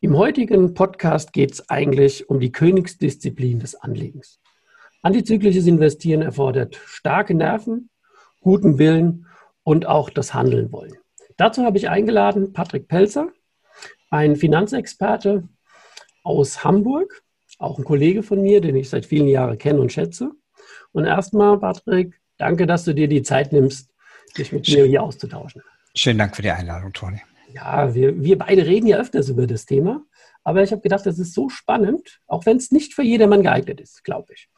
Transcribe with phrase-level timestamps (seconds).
[0.00, 4.38] Im heutigen Podcast geht es eigentlich um die Königsdisziplin des Anlegens.
[5.02, 7.90] Antizyklisches Investieren erfordert starke Nerven,
[8.40, 9.26] guten Willen
[9.64, 10.94] und auch das Handeln wollen.
[11.36, 13.32] Dazu habe ich eingeladen Patrick Pelzer,
[14.08, 15.48] ein Finanzexperte
[16.22, 17.24] aus Hamburg,
[17.58, 20.30] auch ein Kollege von mir, den ich seit vielen Jahren kenne und schätze.
[20.92, 23.90] Und erstmal, Patrick, danke, dass du dir die Zeit nimmst,
[24.36, 25.60] dich mit mir hier auszutauschen.
[25.96, 27.20] Schönen Dank für die Einladung, Toni.
[27.52, 30.04] Ja, wir, wir beide reden ja öfters über das Thema,
[30.44, 33.80] aber ich habe gedacht, das ist so spannend, auch wenn es nicht für jedermann geeignet
[33.80, 34.48] ist, glaube ich.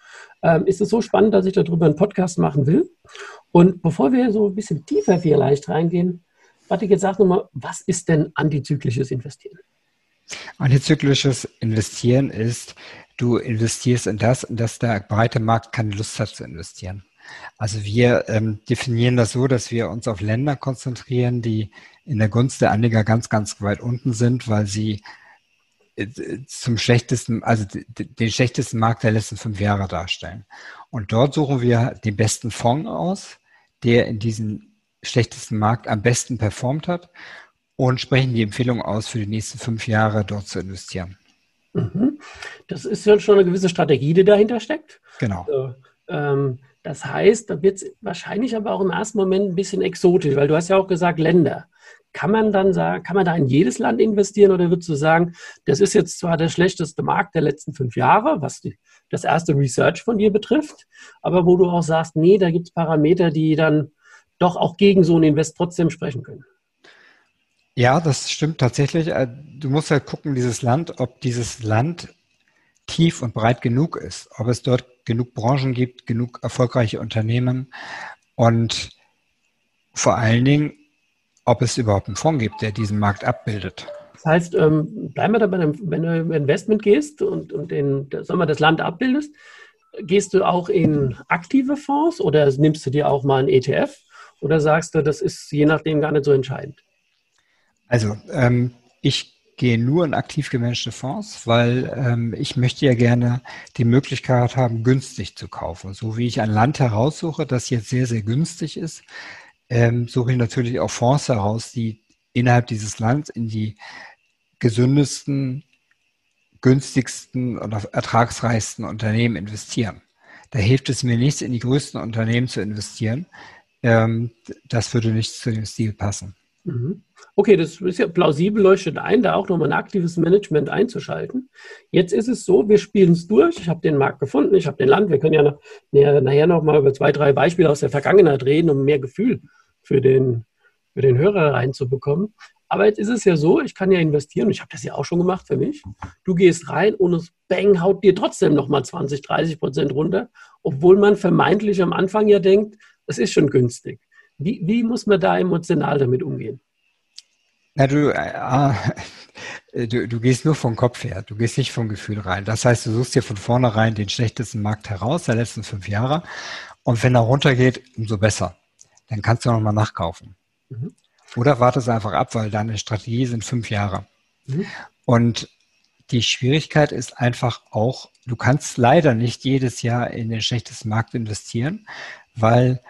[0.42, 2.90] Ähm, ist es so spannend, dass ich darüber einen Podcast machen will.
[3.52, 6.24] Und bevor wir so ein bisschen tiefer vielleicht reingehen,
[6.68, 9.58] warte, jetzt sag nochmal, was ist denn antizyklisches Investieren?
[10.58, 12.74] Antizyklisches Investieren ist,
[13.16, 17.04] du investierst in das, in das der breite Markt keine Lust hat zu investieren.
[17.58, 21.70] Also wir ähm, definieren das so, dass wir uns auf Länder konzentrieren, die
[22.04, 25.02] in der Gunst der Anleger ganz, ganz weit unten sind, weil sie
[25.96, 26.06] äh,
[26.46, 30.46] zum schlechtesten, also den schlechtesten Markt der letzten fünf Jahre darstellen.
[30.90, 33.38] Und dort suchen wir den besten Fonds aus,
[33.82, 37.10] der in diesem schlechtesten Markt am besten performt hat
[37.76, 41.16] und sprechen die Empfehlung aus, für die nächsten fünf Jahre dort zu investieren.
[41.72, 42.18] Mhm.
[42.66, 45.00] Das ist ja schon eine gewisse Strategie, die dahinter steckt.
[45.18, 45.42] Genau.
[45.42, 45.74] Also,
[46.08, 46.58] ähm,
[46.90, 50.48] das heißt, da wird es wahrscheinlich aber auch im ersten Moment ein bisschen exotisch, weil
[50.48, 51.66] du hast ja auch gesagt Länder.
[52.12, 55.34] Kann man dann sagen, kann man da in jedes Land investieren oder würdest du sagen,
[55.66, 58.76] das ist jetzt zwar der schlechteste Markt der letzten fünf Jahre, was die,
[59.08, 60.88] das erste Research von dir betrifft,
[61.22, 63.92] aber wo du auch sagst, nee, da gibt es Parameter, die dann
[64.40, 66.44] doch auch gegen so ein Invest trotzdem sprechen können?
[67.76, 69.06] Ja, das stimmt tatsächlich.
[69.06, 69.28] Äh,
[69.60, 72.08] du musst halt gucken, dieses Land, ob dieses Land
[72.90, 77.72] tief und breit genug ist, ob es dort genug Branchen gibt, genug erfolgreiche Unternehmen
[78.34, 78.90] und
[79.94, 80.72] vor allen Dingen,
[81.44, 83.86] ob es überhaupt einen Fonds gibt, der diesen Markt abbildet.
[84.14, 88.38] Das heißt, ähm, bleiben wir dabei, wenn du im Investment gehst und, und den, sagen
[88.38, 89.34] wir, das Land abbildest,
[90.02, 93.96] gehst du auch in aktive Fonds oder nimmst du dir auch mal einen ETF
[94.40, 96.82] oder sagst du, das ist je nachdem gar nicht so entscheidend?
[97.88, 103.42] Also, ähm, ich gehe nur in aktiv gemanagte Fonds, weil ähm, ich möchte ja gerne
[103.76, 105.92] die Möglichkeit haben, günstig zu kaufen.
[105.92, 109.02] So wie ich ein Land heraussuche, das jetzt sehr, sehr günstig ist,
[109.68, 112.00] ähm, suche ich natürlich auch Fonds heraus, die
[112.32, 113.76] innerhalb dieses Landes in die
[114.60, 115.62] gesündesten,
[116.62, 120.00] günstigsten oder ertragsreichsten Unternehmen investieren.
[120.52, 123.26] Da hilft es mir nichts, in die größten Unternehmen zu investieren.
[123.82, 124.30] Ähm,
[124.66, 126.34] das würde nicht zu dem Stil passen.
[126.64, 127.02] Mhm.
[127.36, 131.48] Okay, das ist ja plausibel, leuchtet ein, da auch nochmal ein aktives Management einzuschalten.
[131.90, 133.58] Jetzt ist es so, wir spielen es durch.
[133.58, 135.10] Ich habe den Markt gefunden, ich habe den Land.
[135.10, 135.56] Wir können ja
[135.92, 139.40] nachher, nachher nochmal über zwei, drei Beispiele aus der Vergangenheit reden, um mehr Gefühl
[139.82, 140.44] für den,
[140.92, 142.34] für den Hörer reinzubekommen.
[142.68, 144.48] Aber jetzt ist es ja so, ich kann ja investieren.
[144.48, 145.82] Ich habe das ja auch schon gemacht für mich.
[146.24, 150.28] Du gehst rein und es bang, haut dir trotzdem nochmal 20, 30 Prozent runter,
[150.62, 152.76] obwohl man vermeintlich am Anfang ja denkt,
[153.06, 154.00] es ist schon günstig.
[154.38, 156.60] Wie, wie muss man da emotional damit umgehen?
[157.74, 158.74] Na, du, äh,
[159.86, 162.44] du, du gehst nur vom Kopf her, du gehst nicht vom Gefühl rein.
[162.44, 166.22] Das heißt, du suchst dir von vornherein den schlechtesten Markt heraus der letzten fünf Jahre
[166.82, 168.56] und wenn er runtergeht, umso besser.
[169.08, 170.36] Dann kannst du nochmal nachkaufen.
[170.68, 170.94] Mhm.
[171.36, 174.06] Oder wartest einfach ab, weil deine Strategie sind fünf Jahre.
[174.46, 174.66] Mhm.
[175.04, 175.48] Und
[176.10, 181.14] die Schwierigkeit ist einfach auch, du kannst leider nicht jedes Jahr in den schlechtesten Markt
[181.14, 181.86] investieren,
[182.34, 182.80] weil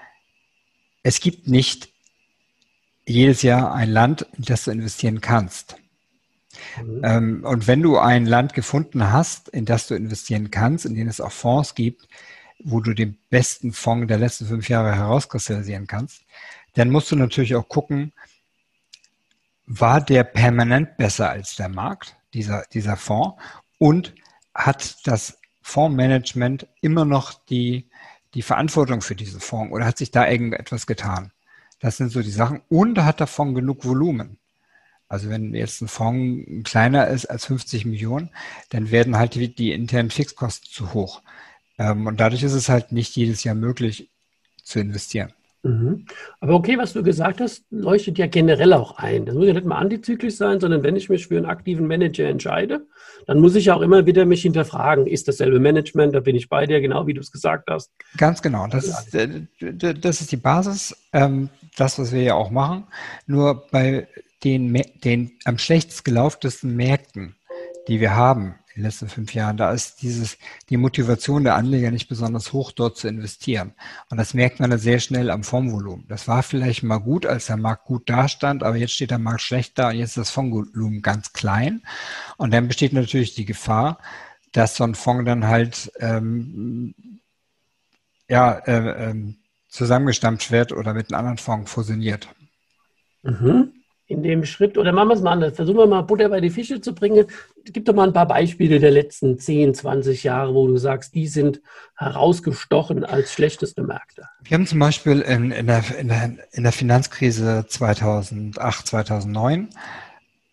[1.02, 1.88] es gibt nicht
[3.10, 5.76] jedes Jahr ein Land, in das du investieren kannst.
[6.82, 7.00] Mhm.
[7.04, 11.09] Ähm, und wenn du ein Land gefunden hast, in das du investieren kannst, in dem
[11.09, 12.09] es auch Fonds gibt,
[12.62, 16.22] wo du den besten Fonds der letzten fünf Jahre herauskristallisieren kannst,
[16.74, 18.12] dann musst du natürlich auch gucken,
[19.66, 23.41] war der permanent besser als der Markt, dieser, dieser Fonds,
[23.78, 24.15] und
[24.54, 27.91] hat das Fondsmanagement immer noch die
[28.34, 31.33] die Verantwortung für diesen Fonds oder hat sich da irgendetwas getan?
[31.80, 32.60] Das sind so die Sachen.
[32.68, 34.38] Und hat davon genug Volumen.
[35.09, 38.30] Also wenn jetzt ein Fonds kleiner ist als 50 Millionen,
[38.68, 41.22] dann werden halt die, die internen Fixkosten zu hoch.
[41.78, 44.10] Ähm, und dadurch ist es halt nicht jedes Jahr möglich
[44.62, 45.32] zu investieren.
[45.62, 46.07] Mhm.
[46.41, 49.27] Aber okay, was du gesagt hast, leuchtet ja generell auch ein.
[49.27, 52.28] Das muss ja nicht mal antizyklisch sein, sondern wenn ich mich für einen aktiven Manager
[52.28, 52.86] entscheide,
[53.27, 56.65] dann muss ich auch immer wieder mich hinterfragen, ist dasselbe Management, da bin ich bei
[56.65, 57.91] dir, genau wie du es gesagt hast.
[58.16, 62.51] Ganz genau, das ist, äh, das ist die Basis, ähm, das, was wir ja auch
[62.51, 62.84] machen.
[63.27, 64.09] Nur bei
[64.42, 67.36] den, den am schlechtest gelauftesten Märkten,
[67.86, 70.38] die wir haben, den letzten fünf Jahren, da ist dieses,
[70.68, 73.74] die Motivation der Anleger nicht besonders hoch, dort zu investieren.
[74.10, 76.06] Und das merkt man dann sehr schnell am Fondsvolumen.
[76.08, 79.42] Das war vielleicht mal gut, als der Markt gut dastand, aber jetzt steht der Markt
[79.42, 81.82] schlecht da und jetzt ist das Fondsvolumen ganz klein.
[82.36, 83.98] Und dann besteht natürlich die Gefahr,
[84.52, 86.94] dass so ein Fonds dann halt ähm,
[88.28, 89.34] ja, äh, äh,
[89.68, 92.28] zusammengestampft wird oder mit einem anderen Fonds fusioniert.
[93.22, 93.72] Mhm
[94.10, 96.51] in dem Schritt, oder machen wir es mal anders, versuchen wir mal Butter bei die
[96.51, 97.27] Fische zu bringen.
[97.65, 101.28] Gib doch mal ein paar Beispiele der letzten 10, 20 Jahre, wo du sagst, die
[101.28, 101.60] sind
[101.97, 104.28] herausgestochen als schlechteste Märkte.
[104.42, 109.68] Wir haben zum Beispiel in, in, der, in, der, in der Finanzkrise 2008, 2009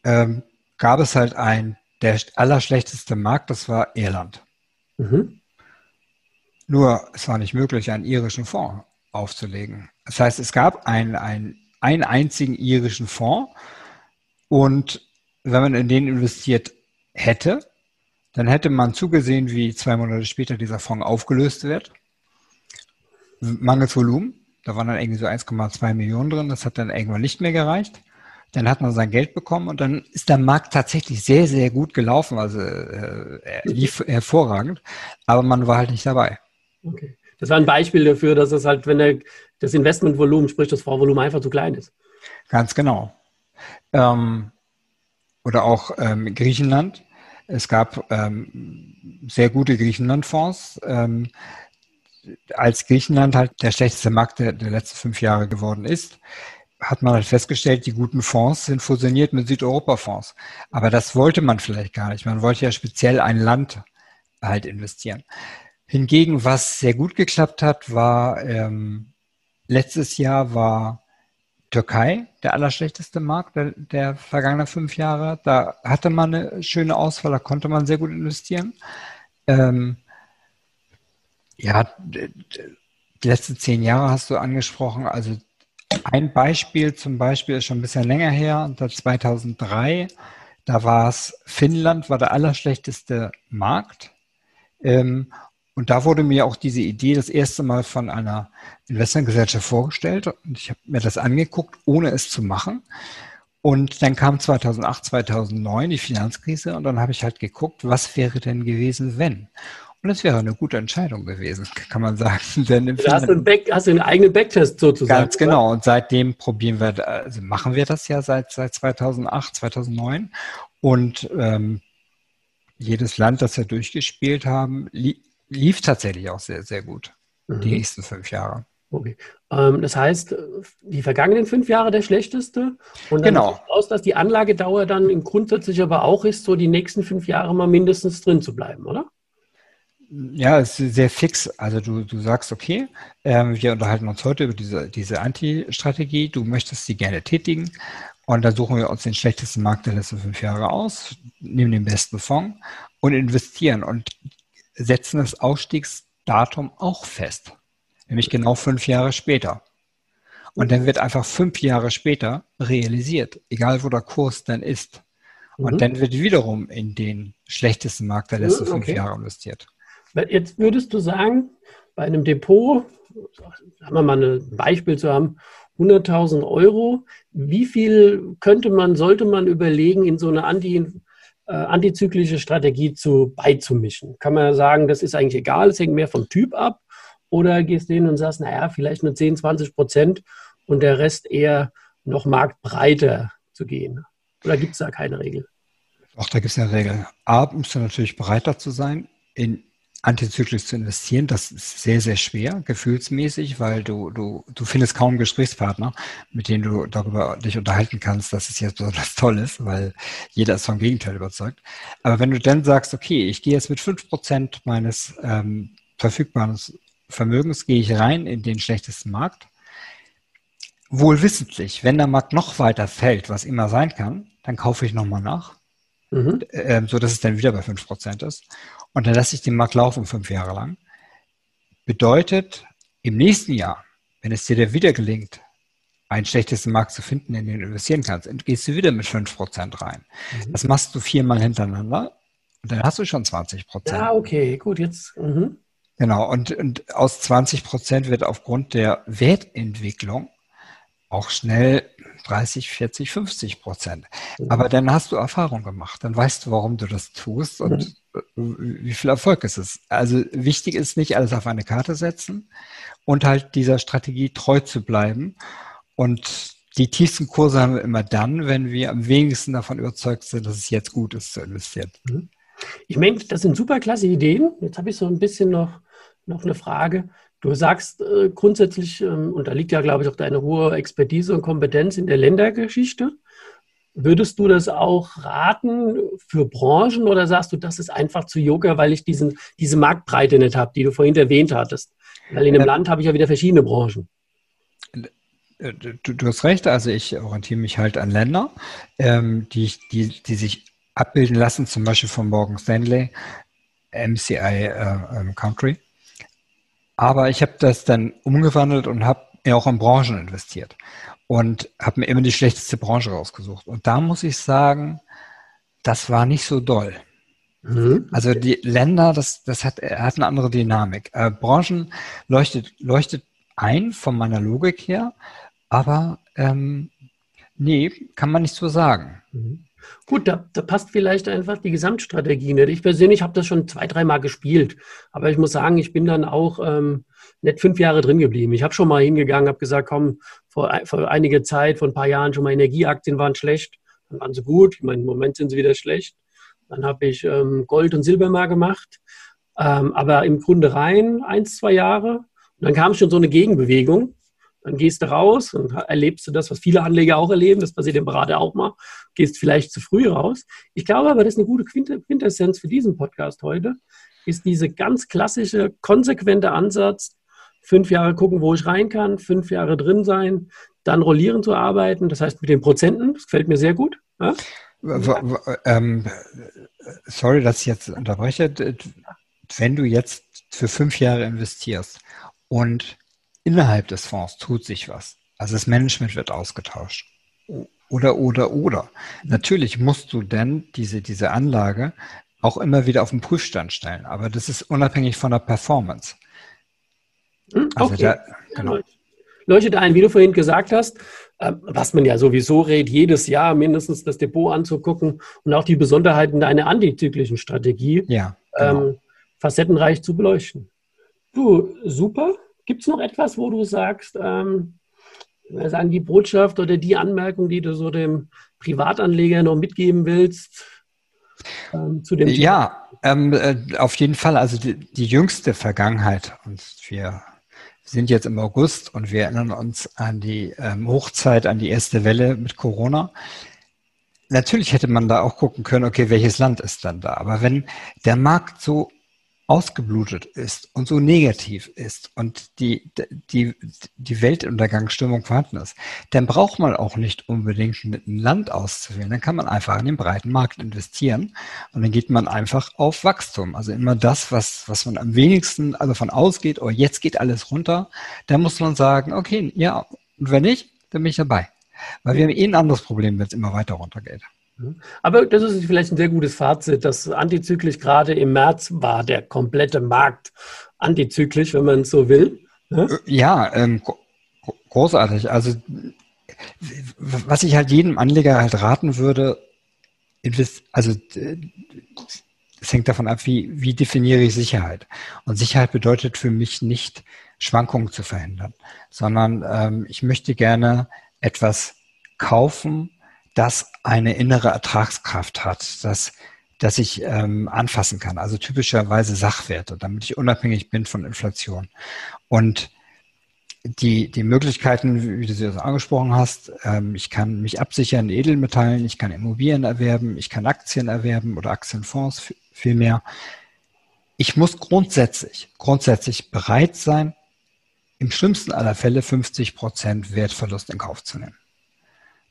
[0.03, 0.43] ähm,
[0.77, 4.43] gab es halt ein, der allerschlechteste Markt, das war Irland.
[4.97, 5.41] Mhm.
[6.67, 9.89] Nur es war nicht möglich, einen irischen Fonds aufzulegen.
[10.05, 11.57] Das heißt, es gab ein, ein
[11.87, 13.53] einen einzigen irischen Fonds.
[14.49, 15.01] Und
[15.43, 16.73] wenn man in den investiert
[17.13, 17.59] hätte,
[18.33, 21.91] dann hätte man zugesehen, wie zwei Monate später dieser Fonds aufgelöst wird.
[23.39, 24.33] Mangels Volumen.
[24.65, 26.49] Da waren dann irgendwie so 1,2 Millionen drin.
[26.49, 28.01] Das hat dann irgendwann nicht mehr gereicht.
[28.51, 31.93] Dann hat man sein Geld bekommen und dann ist der Markt tatsächlich sehr, sehr gut
[31.93, 32.37] gelaufen.
[32.37, 34.81] Also äh, lief hervorragend,
[35.25, 36.37] aber man war halt nicht dabei.
[36.83, 37.17] Okay.
[37.39, 39.19] Das war ein Beispiel dafür, dass es halt, wenn der,
[39.59, 41.93] das Investmentvolumen, sprich das Vorvolumen einfach zu klein ist.
[42.49, 43.13] Ganz genau.
[43.93, 44.51] Ähm,
[45.43, 47.03] oder auch ähm, Griechenland.
[47.47, 50.81] Es gab ähm, sehr gute Griechenland-Fonds.
[50.85, 51.29] Ähm,
[52.53, 56.19] als Griechenland halt der schlechteste Markt der, der letzten fünf Jahre geworden ist,
[56.79, 60.35] hat man halt festgestellt, die guten Fonds sind fusioniert mit Südeuropa-Fonds.
[60.69, 62.25] Aber das wollte man vielleicht gar nicht.
[62.25, 63.81] Man wollte ja speziell ein Land
[64.41, 65.23] halt investieren.
[65.85, 69.13] Hingegen, was sehr gut geklappt hat, war ähm,
[69.67, 71.03] letztes Jahr war
[71.69, 75.39] Türkei der allerschlechteste Markt der, der vergangenen fünf Jahre.
[75.43, 78.73] Da hatte man eine schöne Auswahl, da konnte man sehr gut investieren.
[79.47, 79.97] Ähm,
[81.57, 85.07] ja, die letzten zehn Jahre hast du angesprochen.
[85.07, 85.37] Also
[86.03, 90.07] ein Beispiel zum Beispiel ist schon ein bisschen länger her, 2003.
[90.65, 94.11] Da war es Finnland, war der allerschlechteste Markt.
[94.83, 95.33] Ähm,
[95.77, 98.49] und da wurde mir auch diese Idee das erste Mal von einer
[98.87, 102.81] Investmentgesellschaft vorgestellt und ich habe mir das angeguckt, ohne es zu machen.
[103.61, 108.39] Und dann kam 2008, 2009 die Finanzkrise und dann habe ich halt geguckt, was wäre
[108.39, 109.49] denn gewesen, wenn?
[110.01, 112.41] Und es wäre eine gute Entscheidung gewesen, kann man sagen.
[112.67, 115.21] Denn im hast, du einen Back, hast einen eigenen Backtest sozusagen.
[115.21, 115.71] Ganz genau.
[115.71, 120.31] Und seitdem probieren wir, also machen wir das ja seit, seit 2008, 2009.
[120.81, 121.81] Und ähm,
[122.79, 124.89] jedes Land, das wir durchgespielt haben,
[125.49, 127.13] lief tatsächlich auch sehr, sehr gut.
[127.47, 127.61] Mhm.
[127.61, 128.65] Die nächsten fünf Jahre.
[128.89, 129.17] Okay.
[129.51, 130.35] Ähm, das heißt,
[130.81, 132.77] die vergangenen fünf Jahre der schlechteste.
[133.09, 133.59] Und dann genau.
[133.67, 137.67] aus, dass die Anlagedauer dann grundsätzlich aber auch ist, so die nächsten fünf Jahre mal
[137.67, 139.05] mindestens drin zu bleiben, oder?
[140.09, 141.47] Ja, es ist sehr fix.
[141.57, 142.87] Also du, du sagst, okay,
[143.25, 147.69] ähm, wir unterhalten uns heute über diese, diese Anti-Strategie, du möchtest sie gerne tätigen
[148.25, 151.83] und dann suchen wir uns den schlechtesten Markt der letzten fünf Jahre aus, nehmen den
[151.83, 152.57] besten Fonds
[153.01, 153.83] und investieren.
[153.83, 154.09] Und
[154.77, 157.53] setzen das Ausstiegsdatum auch fest,
[158.07, 159.63] nämlich genau fünf Jahre später.
[160.53, 165.03] Und dann wird einfach fünf Jahre später realisiert, egal wo der Kurs dann ist.
[165.57, 165.77] Und mhm.
[165.77, 168.71] dann wird wiederum in den schlechtesten Markt der letzten okay.
[168.71, 169.67] fünf Jahre investiert.
[170.29, 171.49] Jetzt würdest du sagen,
[171.95, 172.85] bei einem Depot,
[173.79, 175.37] sagen wir mal ein Beispiel zu haben,
[175.77, 180.91] 100.000 Euro, wie viel könnte man, sollte man überlegen, in so eine Anti
[181.47, 184.17] äh, antizyklische Strategie zu beizumischen?
[184.19, 186.81] Kann man sagen, das ist eigentlich egal, es hängt mehr vom Typ ab?
[187.29, 190.23] Oder gehst du hin und sagst, naja, vielleicht nur 10, 20 Prozent
[190.65, 191.71] und der Rest eher
[192.03, 194.05] noch marktbreiter zu gehen?
[194.45, 195.45] Oder gibt es da keine Regel?
[196.15, 197.05] Auch da gibt es eine Regel.
[197.25, 199.07] A, musst du natürlich breiter zu sein.
[199.35, 199.63] In
[200.03, 205.17] antizyklisch zu investieren, das ist sehr, sehr schwer, gefühlsmäßig, weil du, du, du findest kaum
[205.17, 205.93] Gesprächspartner,
[206.31, 209.93] mit denen du darüber dich unterhalten kannst, dass es jetzt besonders toll ist, weil
[210.31, 211.61] jeder ist vom Gegenteil überzeugt.
[212.03, 216.59] Aber wenn du dann sagst, okay, ich gehe jetzt mit fünf Prozent meines ähm, verfügbaren
[217.09, 219.47] Vermögens, gehe ich rein in den schlechtesten Markt,
[220.89, 224.93] wohl wissentlich, wenn der Markt noch weiter fällt, was immer sein kann, dann kaufe ich
[224.93, 225.56] nochmal nach,
[226.11, 226.41] mhm.
[226.49, 228.45] äh, so dass es dann wieder bei fünf Prozent ist
[228.93, 230.77] und dann lasse ich den Markt laufen fünf Jahre lang.
[231.85, 232.65] Bedeutet,
[233.01, 233.83] im nächsten Jahr,
[234.21, 235.41] wenn es dir dann wieder gelingt,
[236.09, 239.81] einen schlechtesten Markt zu finden, in den du investieren kannst, gehst du wieder mit 5%
[239.81, 240.05] rein.
[240.45, 240.51] Mhm.
[240.51, 242.13] Das machst du viermal hintereinander
[242.63, 243.91] und dann hast du schon 20%.
[243.91, 245.15] Ja, okay, gut, jetzt.
[245.17, 245.57] Mhm.
[245.97, 250.29] Genau, und, und aus 20% wird aufgrund der Wertentwicklung
[251.09, 251.89] auch schnell
[252.23, 254.05] 30, 40, 50 Prozent.
[254.39, 254.51] Mhm.
[254.51, 257.95] Aber dann hast du Erfahrung gemacht, dann weißt du, warum du das tust und
[258.35, 258.57] mhm.
[258.83, 259.81] wie viel Erfolg es ist.
[259.89, 262.49] Also wichtig ist nicht alles auf eine Karte setzen
[263.05, 265.35] und halt dieser Strategie treu zu bleiben.
[265.95, 270.45] Und die tiefsten Kurse haben wir immer dann, wenn wir am wenigsten davon überzeugt sind,
[270.45, 271.91] dass es jetzt gut ist zu investieren.
[272.03, 272.29] Mhm.
[272.87, 274.51] Ich meine, das sind super klasse Ideen.
[274.61, 275.79] Jetzt habe ich so ein bisschen noch,
[276.25, 277.09] noch eine Frage.
[277.41, 281.33] Du sagst äh, grundsätzlich, ähm, und da liegt ja, glaube ich, auch deine hohe Expertise
[281.33, 283.11] und Kompetenz in der Ländergeschichte.
[283.93, 288.77] Würdest du das auch raten für Branchen oder sagst du, das ist einfach zu Yoga,
[288.77, 291.93] weil ich diesen, diese Marktbreite nicht habe, die du vorhin erwähnt hattest?
[292.31, 294.07] Weil in einem ähm, Land habe ich ja wieder verschiedene Branchen.
[295.59, 298.51] Äh, du, du, hast recht, also ich orientiere mich halt an Länder,
[298.99, 300.65] ähm, die, die, die sich
[300.95, 303.11] abbilden lassen, zum Beispiel von Morgan Stanley,
[303.91, 305.77] MCI äh, ähm, Country.
[306.97, 310.75] Aber ich habe das dann umgewandelt und habe ja auch in Branchen investiert
[311.27, 313.67] und habe mir immer die schlechteste Branche rausgesucht.
[313.67, 314.99] Und da muss ich sagen,
[315.83, 316.95] das war nicht so doll.
[317.61, 318.09] Mhm.
[318.11, 321.11] Also die Länder, das, das hat, hat eine andere Dynamik.
[321.13, 321.93] Äh, Branchen
[322.27, 323.23] leuchtet, leuchtet
[323.55, 325.13] ein von meiner Logik her,
[325.69, 326.91] aber ähm,
[327.55, 329.21] nee, kann man nicht so sagen.
[329.31, 329.66] Mhm.
[330.05, 332.69] Gut, da, da, passt vielleicht einfach die Gesamtstrategie nicht.
[332.69, 334.77] Ich persönlich habe das schon zwei, dreimal gespielt,
[335.11, 337.05] aber ich muss sagen, ich bin dann auch ähm,
[337.41, 338.53] nicht fünf Jahre drin geblieben.
[338.53, 342.07] Ich habe schon mal hingegangen, habe gesagt, komm, vor, vor einiger Zeit, vor ein paar
[342.07, 343.75] Jahren schon mal Energieaktien waren schlecht,
[344.09, 344.75] dann waren sie gut.
[344.75, 346.15] Ich meine, im Moment sind sie wieder schlecht.
[346.69, 348.99] Dann habe ich ähm, Gold und Silber mal gemacht,
[349.57, 352.17] ähm, aber im Grunde rein eins, zwei Jahre.
[352.59, 354.15] Und dann kam schon so eine Gegenbewegung
[354.67, 357.61] dann gehst du raus und erlebst du das, was viele Anleger auch erleben.
[357.61, 358.73] Das passiert dem Berater auch mal.
[359.15, 360.45] Gehst vielleicht zu früh raus.
[360.73, 363.75] Ich glaube aber, das ist eine gute Quintessenz für diesen Podcast heute,
[364.25, 367.15] ist diese ganz klassische, konsequente Ansatz,
[367.61, 370.51] fünf Jahre gucken, wo ich rein kann, fünf Jahre drin sein,
[370.83, 372.09] dann rollieren zu arbeiten.
[372.09, 373.97] Das heißt mit den Prozenten, das gefällt mir sehr gut.
[374.19, 374.35] Ja?
[375.63, 376.03] Ähm,
[377.05, 378.53] sorry, dass ich jetzt unterbreche.
[379.55, 382.01] Wenn du jetzt für fünf Jahre investierst
[382.49, 382.97] und
[383.47, 385.15] innerhalb des Fonds tut sich was.
[385.37, 387.07] Also das Management wird ausgetauscht.
[387.89, 388.89] Oder, oder, oder.
[389.23, 391.93] Natürlich musst du denn diese, diese Anlage
[392.41, 394.05] auch immer wieder auf den Prüfstand stellen.
[394.05, 396.15] Aber das ist unabhängig von der Performance.
[397.53, 398.03] Hm, also okay.
[398.03, 398.19] da,
[398.53, 398.79] genau.
[399.45, 400.97] Leuchtet ein, wie du vorhin gesagt hast,
[401.39, 405.77] ähm, was man ja sowieso rät, jedes Jahr mindestens das Depot anzugucken und auch die
[405.77, 408.87] Besonderheiten deiner antizyklischen Strategie ja, genau.
[408.89, 408.97] ähm,
[409.39, 410.69] facettenreich zu beleuchten.
[411.33, 412.35] Du, super.
[412.67, 414.77] Gibt es noch etwas, wo du sagst, ähm,
[415.49, 418.27] sagen die Botschaft oder die Anmerkung, die du so dem
[418.59, 420.65] Privatanleger noch mitgeben willst
[421.73, 422.27] ähm, zu dem?
[422.27, 424.35] Ja, ähm, äh, auf jeden Fall.
[424.35, 427.23] Also die, die, jüngste Vergangenheit und wir
[427.83, 432.03] sind jetzt im August und wir erinnern uns an die ähm, Hochzeit, an die erste
[432.03, 433.13] Welle mit Corona.
[434.27, 437.13] Natürlich hätte man da auch gucken können, okay, welches Land ist dann da?
[437.13, 437.65] Aber wenn
[438.03, 438.89] der Markt so
[439.47, 442.91] ausgeblutet ist und so negativ ist und die,
[443.31, 443.55] die,
[443.95, 445.75] die Weltuntergangsstimmung vorhanden ist,
[446.09, 449.09] dann braucht man auch nicht unbedingt ein Land auszuwählen.
[449.09, 451.33] Dann kann man einfach in den breiten Markt investieren
[451.71, 453.55] und dann geht man einfach auf Wachstum.
[453.55, 457.49] Also immer das, was, was man am wenigsten also von ausgeht, oh, jetzt geht alles
[457.49, 457.89] runter,
[458.27, 459.85] dann muss man sagen, okay, ja,
[460.19, 461.49] und wenn nicht, dann bin ich dabei.
[462.03, 464.23] Weil wir haben eh ein anderes Problem, wenn es immer weiter runtergeht.
[465.01, 469.21] Aber das ist vielleicht ein sehr gutes Fazit, dass antizyklisch gerade im März war der
[469.21, 470.31] komplette Markt
[470.77, 472.39] antizyklisch, wenn man es so will.
[472.69, 472.87] Ne?
[472.89, 473.81] Äh, ja, ähm,
[474.69, 475.29] großartig.
[475.31, 475.55] Also
[476.97, 479.37] was ich halt jedem Anleger halt raten würde,
[480.71, 480.93] also
[482.59, 484.87] es hängt davon ab, wie, wie definiere ich Sicherheit.
[485.25, 487.03] Und Sicherheit bedeutet für mich nicht,
[487.39, 488.53] Schwankungen zu verhindern,
[488.89, 490.89] sondern ähm, ich möchte gerne
[491.21, 491.75] etwas
[492.17, 492.89] kaufen,
[493.37, 496.13] das eine innere Ertragskraft hat, dass,
[496.59, 498.17] dass ich ähm, anfassen kann.
[498.17, 501.69] Also typischerweise Sachwerte, damit ich unabhängig bin von Inflation.
[502.27, 502.71] Und
[503.63, 508.17] die, die Möglichkeiten, wie du sie das angesprochen hast, ähm, ich kann mich absichern in
[508.17, 513.03] Edelmetallen, ich kann Immobilien erwerben, ich kann Aktien erwerben oder Aktienfonds vielmehr.
[514.15, 517.13] Ich muss grundsätzlich, grundsätzlich bereit sein,
[517.99, 521.35] im schlimmsten aller Fälle 50 Prozent Wertverlust in Kauf zu nehmen.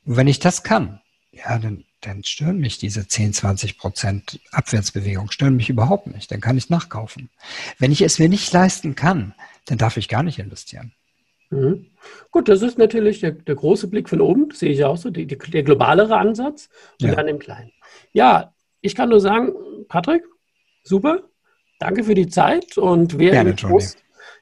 [0.07, 5.29] Und wenn ich das kann, ja, dann, dann stören mich diese 10, 20 Prozent Abwärtsbewegung,
[5.31, 6.31] stören mich überhaupt nicht.
[6.31, 7.29] Dann kann ich nachkaufen.
[7.77, 9.35] Wenn ich es mir nicht leisten kann,
[9.65, 10.93] dann darf ich gar nicht investieren.
[11.49, 11.87] Mhm.
[12.31, 15.09] Gut, das ist natürlich der, der, große Blick von oben, das sehe ich auch so,
[15.09, 16.69] die, die, der globalere Ansatz
[17.01, 17.15] und ja.
[17.15, 17.71] dann im Kleinen.
[18.13, 19.53] Ja, ich kann nur sagen,
[19.87, 20.23] Patrick,
[20.83, 21.23] super,
[21.79, 23.97] danke für die Zeit und wer Gerne, Groß,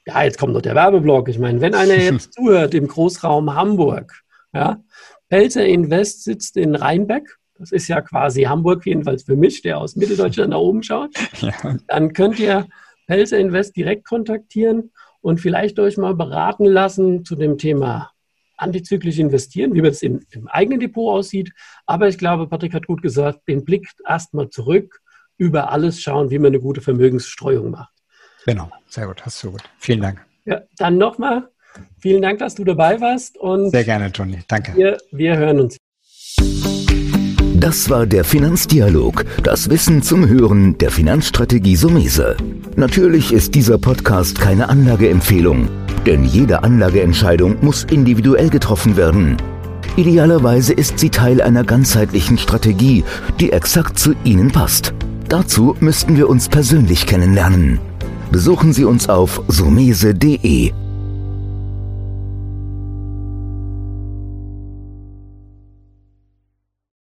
[0.06, 1.28] ja, jetzt kommt noch der Werbeblock.
[1.28, 4.82] Ich meine, wenn einer jetzt zuhört im Großraum Hamburg, ja,
[5.28, 9.96] Pelzer Invest sitzt in Rheinbeck, das ist ja quasi Hamburg, jedenfalls für mich, der aus
[9.96, 11.52] Mitteldeutschland da oben schaut, ja.
[11.88, 12.66] dann könnt ihr
[13.06, 18.10] Pelzer Invest direkt kontaktieren und vielleicht euch mal beraten lassen zu dem Thema
[18.56, 21.52] antizyklisch investieren, wie das im, im eigenen Depot aussieht.
[21.84, 25.00] Aber ich glaube, Patrick hat gut gesagt, den Blick erstmal zurück,
[25.36, 27.92] über alles schauen, wie man eine gute Vermögensstreuung macht.
[28.46, 29.62] Genau, sehr gut, hast du gut.
[29.78, 30.24] Vielen Dank.
[30.44, 31.50] Ja, dann nochmal
[31.98, 33.36] vielen Dank, dass du dabei warst.
[33.38, 34.38] Und sehr gerne, Toni.
[34.48, 34.72] Danke.
[34.76, 35.76] Wir, wir hören uns.
[37.58, 42.36] Das war der Finanzdialog, das Wissen zum Hören der Finanzstrategie Sumese.
[42.76, 45.68] Natürlich ist dieser Podcast keine Anlageempfehlung,
[46.04, 49.38] denn jede Anlageentscheidung muss individuell getroffen werden.
[49.96, 53.04] Idealerweise ist sie Teil einer ganzheitlichen Strategie,
[53.40, 54.92] die exakt zu Ihnen passt.
[55.28, 57.80] Dazu müssten wir uns persönlich kennenlernen.
[58.30, 60.72] Besuchen Sie uns auf sumese.de